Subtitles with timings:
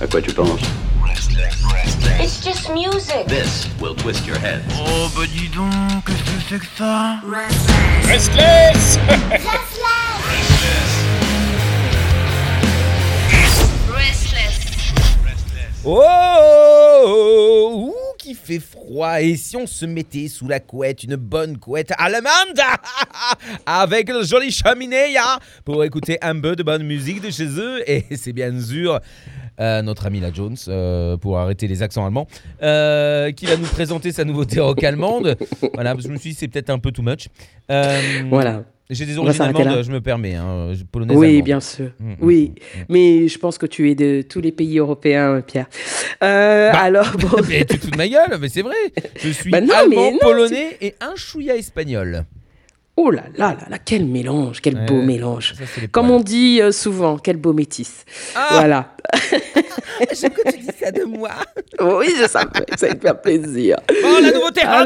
[0.00, 0.60] À quoi tu penses
[2.20, 3.26] It's just music.
[3.26, 4.62] This will twist your head.
[4.76, 7.20] Oh bah dis donc, qu'est-ce que c'est que ça?
[8.06, 8.98] Restless.
[15.86, 16.00] Oh,
[17.04, 19.20] oh, oh, fait froid.
[19.20, 22.60] Et si on se mettait sous la couette, une bonne couette allemande,
[23.66, 27.82] avec le joli cheminée, hein, pour écouter un peu de bonne musique de chez eux.
[27.86, 29.00] Et c'est bien sûr
[29.60, 32.26] euh, notre ami la Jones, euh, pour arrêter les accents allemands,
[32.62, 35.36] euh, qui va nous présenter sa nouveauté rock allemande.
[35.74, 37.28] Voilà, parce que je me suis dit c'est peut-être un peu too much.
[37.68, 38.64] Voilà.
[38.90, 41.44] J'ai des origines allemandes, je me permets, hein, polonaise Oui, allemande.
[41.44, 41.90] bien sûr.
[41.98, 45.40] Mm, mm, Oui, mm, mais je pense que tu es de tous les pays européens,
[45.40, 45.66] Pierre.
[46.22, 48.74] Euh, Bah, alors, bon, Mais tu te fous de ma gueule, mais c'est vrai.
[49.16, 52.24] Je suis Bah non, allemand, non, polonais et un chouïa espagnol.
[52.96, 55.54] oh là là là là, quel mélange, quel beau mélange.
[55.54, 58.04] ça, Comme on dit euh, souvent, quel beau métis.
[58.36, 58.94] Ah Voilà.
[60.12, 61.30] J'aime que tu dis ça de moi.
[61.80, 63.76] Oui, je savais, ça te faire plaisir.
[63.90, 64.84] Oh, la nouveauté euh,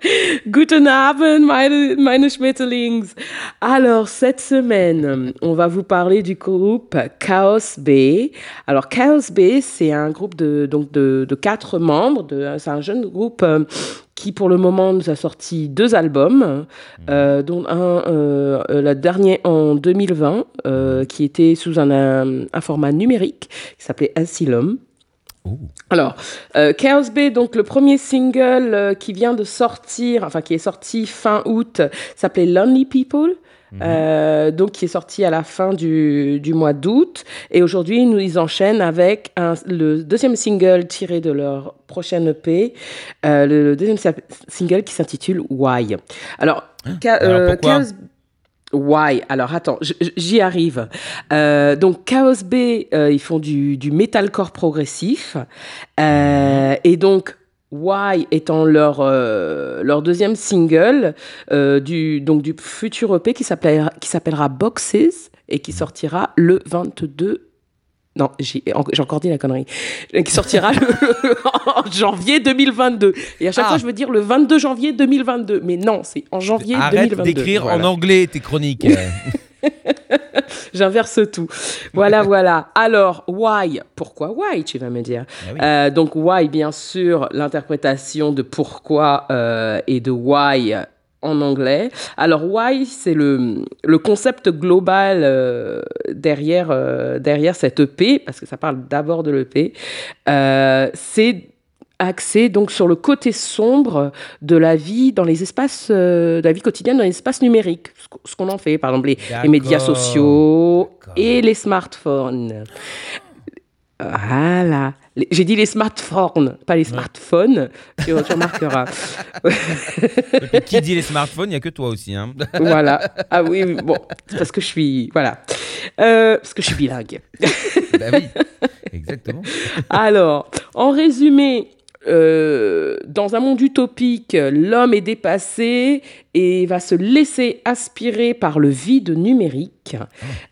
[0.46, 3.14] Guten Abend, meine, meine Schmetterlings.
[3.60, 8.30] Alors, cette semaine, on va vous parler du groupe Chaos B.
[8.66, 12.26] Alors, Chaos B, c'est un groupe de, donc de, quatre membres.
[12.58, 13.64] C'est un jeune groupe euh,
[14.14, 16.66] qui, pour le moment, nous a sorti deux albums,
[17.08, 21.90] euh, dont un, euh, le dernier en 2020, euh, qui était sous un,
[22.52, 24.78] un format numérique, qui s'appelait Asylum.
[25.90, 26.14] Alors,
[26.56, 30.58] euh, Chaos Bay, donc le premier single euh, qui vient de sortir, enfin qui est
[30.58, 31.80] sorti fin août,
[32.16, 33.34] s'appelait Lonely People.
[33.82, 37.24] euh, donc qui est sorti à la fin du, du mois d'août.
[37.50, 42.72] Et aujourd'hui nous ils enchaînent avec un- le deuxième single tiré de leur prochaine EP
[43.26, 43.98] euh, le, le deuxième
[44.48, 45.96] single qui s'intitule Why.
[46.38, 46.62] Alors,
[47.02, 47.78] Ca- Alors, euh, pourquoi?
[47.80, 47.90] Chaos
[48.72, 49.22] Why?
[49.28, 49.78] Alors attends,
[50.16, 50.88] j'y arrive.
[51.32, 55.36] Euh, donc Chaos B, euh, ils font du, du metalcore progressif.
[55.98, 57.36] Euh, et donc
[57.70, 61.14] Why étant leur, leur deuxième single
[61.50, 67.47] du, donc du futur EP qui s'appellera Boxes et qui sortira le 22
[68.18, 69.66] non, j'ai en- j'ai encore dit la connerie.
[70.12, 71.36] Qui sortira le,
[71.66, 73.14] en janvier 2022.
[73.40, 73.68] Et à chaque Ah.
[73.70, 75.60] fois, je veux dire le 22 janvier 2022.
[75.64, 77.22] Mais non, c'est en janvier Arrête 2022.
[77.32, 78.84] d'écrire en anglais tes chroniques.
[78.86, 79.68] Euh,
[80.74, 81.48] J'inverse tout.
[81.92, 82.68] Voilà, voilà.
[82.74, 83.80] Alors, why?
[83.96, 85.24] Pourquoi why, tu vas me dire?
[85.28, 85.58] Ah oui.
[85.62, 90.74] Euh, Donc, why, bien sûr, l'interprétation de pourquoi euh, et de why
[91.22, 91.90] en anglais.
[92.16, 98.46] Alors, why, c'est le, le concept global euh, derrière, euh, derrière cette EP, parce que
[98.46, 99.72] ça parle d'abord de l'EP.
[100.28, 101.48] Euh, c'est
[102.00, 106.52] axé donc sur le côté sombre de la vie dans les espaces euh, de la
[106.52, 109.18] vie quotidienne dans les espaces numériques ce qu- ce qu'on en fait par exemple les,
[109.42, 112.62] les médias sociaux et les smartphones
[114.00, 114.94] voilà
[115.30, 118.84] j'ai dit les smartphones pas les smartphones tu, tu remarqueras
[119.44, 122.14] puis, qui dit les smartphones, il n'y a que toi aussi.
[122.14, 122.34] Hein.
[122.60, 123.96] voilà ah oui bon
[124.26, 125.42] c'est parce que je suis voilà
[126.00, 127.20] Euh, parce que je suis bilingue
[127.98, 128.28] bah oui,
[128.92, 129.42] exactement.
[129.90, 131.68] Alors, en résumé,
[132.08, 136.02] euh, dans un monde utopique, l'homme est dépassé
[136.34, 139.96] et va se laisser aspirer par le vide numérique.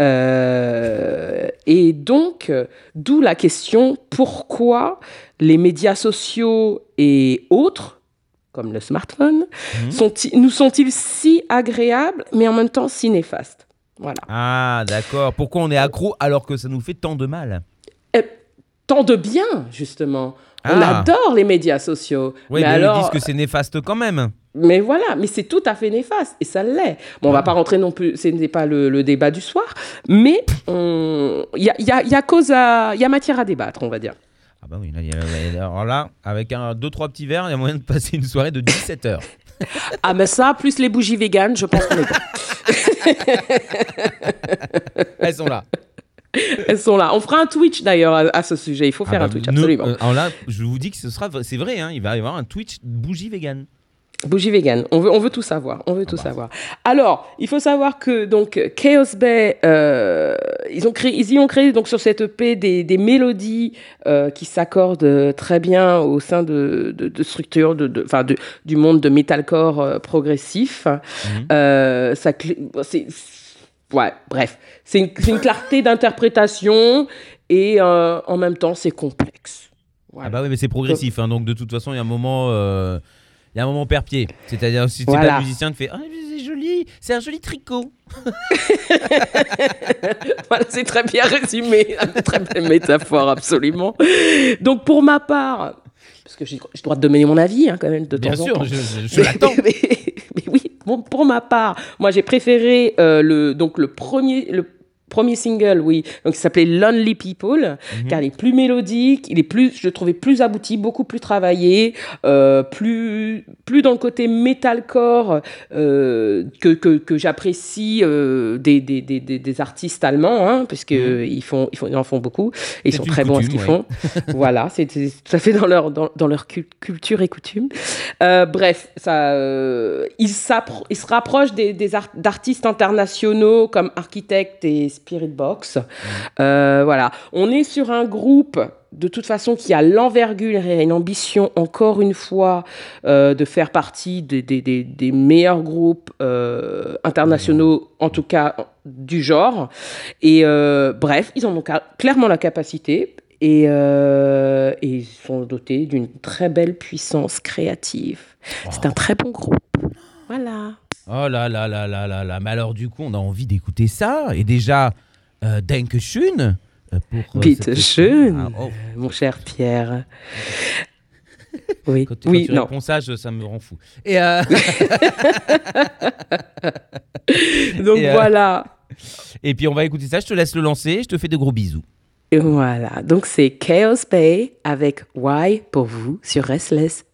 [0.00, 2.52] Euh, et donc,
[2.94, 5.00] d'où la question pourquoi
[5.40, 8.00] les médias sociaux et autres,
[8.52, 9.46] comme le smartphone,
[9.90, 13.66] sont-ils- nous sont-ils si agréables, mais en même temps si néfastes?
[14.00, 14.20] Voilà.
[14.28, 15.32] Ah, d'accord.
[15.34, 17.62] Pourquoi on est accro alors que ça nous fait tant de mal?
[18.16, 18.22] Euh,
[18.86, 20.36] tant de bien, justement.
[20.64, 21.00] On Ah.
[21.00, 22.34] adore les médias sociaux.
[22.50, 24.30] Oui, mais, mais, alors, ils disent que c'est néfaste quand même.
[24.54, 26.96] mais voilà, mais c'est tout à fait néfaste et ça l'est.
[27.22, 29.64] Bon, on va pas rentrer non plus, ce n'est pas le, le débat du soir,
[30.08, 33.38] mais on- il y a, y a- y a cause à, il y a matière
[33.38, 34.14] à débattre, on va dire.
[34.62, 35.00] Ah bah oui, là,
[35.64, 38.24] alors là, avec un, deux, trois petits verres, il y a moyen de passer une
[38.24, 39.20] soirée de 17 heures.
[40.04, 43.08] Ah, mais ça, plus les bougies véganes, je pense qu'on est bon.
[45.18, 45.64] Elles sont là.
[46.68, 47.14] Elles sont là.
[47.14, 48.86] On fera un Twitch d'ailleurs à, à ce sujet.
[48.86, 49.86] Il faut faire Ah un bah, Twitch, absolument.
[49.88, 52.18] euh, alors là, je vous dis que ce sera, c'est vrai, hein, il va y
[52.18, 53.66] avoir un Twitch bougie vegan.
[54.26, 56.22] Bougie vegan, on veut, on veut tout savoir, on veut tout bah.
[56.24, 56.48] savoir.
[56.84, 60.36] Alors, il faut savoir que donc Chaos Bay, euh,
[60.72, 63.74] ils ont créé, ils y ont créé donc sur cette EP des, des mélodies
[64.08, 68.04] euh, qui s'accordent très bien au sein de, de, de structures, de, de,
[68.64, 70.88] du monde de metalcore euh, progressif.
[70.88, 71.46] Mhm.
[72.16, 72.32] Ça,
[72.82, 73.06] c'est,
[73.92, 77.06] ouais, bref, c'est une, clarté d'interprétation
[77.48, 79.70] et euh, en même temps c'est complexe.
[80.12, 80.28] Voilà.
[80.28, 82.04] Ah bah oui, mais c'est progressif, hein, donc de toute façon, il y a un
[82.04, 82.98] moment, euh,
[83.54, 84.26] il Il y a un moment père-pied.
[84.46, 85.34] C'est-à-dire, si t'es Voilà.
[85.34, 85.98] pas musicien, tu fais Ah,
[86.30, 87.92] c'est joli, c'est un joli tricot.
[90.48, 91.96] Voilà, c'est très bien résumé.
[92.24, 93.94] Très belle métaphore, absolument.
[94.60, 95.82] Donc, pour ma part,
[96.24, 98.42] parce que j'ai le droit de donner mon avis, hein, quand même, de Bien temps
[98.42, 98.64] en sûr, temps.
[98.64, 99.52] je, je- je l'attends.
[99.64, 99.74] mais,
[100.36, 100.57] mais oui,
[100.96, 104.64] pour ma part, moi j'ai préféré euh, le, donc le premier, le
[105.08, 108.08] premier single, oui, donc il s'appelait Lonely People, Mhm.
[108.08, 111.20] car il est plus mélodique, il est plus, je le trouvais plus abouti, beaucoup plus
[111.20, 111.94] travaillé,
[112.24, 115.40] euh, plus, plus dans le côté metalcore
[115.74, 121.24] euh, que, que, que j'apprécie euh, des, des, des, des, artistes allemands, hein, parce que
[121.24, 122.52] ils font, ils font, ils en font beaucoup,
[122.84, 122.96] et ils Mhm.
[122.98, 123.84] Sont très bons à ce qu'ils font.
[124.28, 124.98] voilà, c'est tout
[125.32, 127.68] à fait dans leur, dans, dans leur cul- culture et coutume.
[128.20, 132.08] Bref, ça, euh, il, s'appro- il se rapproche des, des art-
[132.64, 135.78] internationaux comme Architect et Spirit Box.
[136.40, 138.60] Euh, voilà, on est sur un groupe
[138.92, 142.64] de toute façon qui a l'envergure et une ambition encore une fois
[143.04, 148.56] euh, de faire partie des, des- des- des meilleurs groupes euh, internationaux, en tout cas
[148.86, 149.68] du genre.
[150.22, 151.64] Et euh, bref, ils en ont
[151.98, 153.16] clairement la capacité.
[153.40, 158.18] Et, et ils sont dotés d'une très belle puissance créative.
[158.70, 159.54] C'est un très bon groupe.
[160.26, 160.72] Voilà.
[161.10, 162.40] Oh là là là là là là.
[162.40, 164.28] Mais alors, du coup, on a envie d'écouter ça.
[164.34, 164.92] Et déjà,
[165.44, 166.56] euh, Dankeschön.
[166.92, 168.70] euh, Pour, euh, Bitte cette- schön, Ah, oh.
[168.96, 170.04] mon cher Pierre.
[171.86, 172.62] Oui, Quand, quand oui, tu non.
[172.64, 173.76] réponds ça, je- ça me rend fou.
[174.04, 174.42] Et, euh,
[177.82, 178.64] Donc Et, euh, voilà.
[179.42, 180.20] et puis, on va écouter ça.
[180.20, 181.02] Je te laisse le lancer.
[181.02, 181.82] Je te fais de gros bisous.
[182.30, 183.02] Et voilà.
[183.02, 187.06] Donc c'est Chaos Bay avec Why pour vous sur Restless.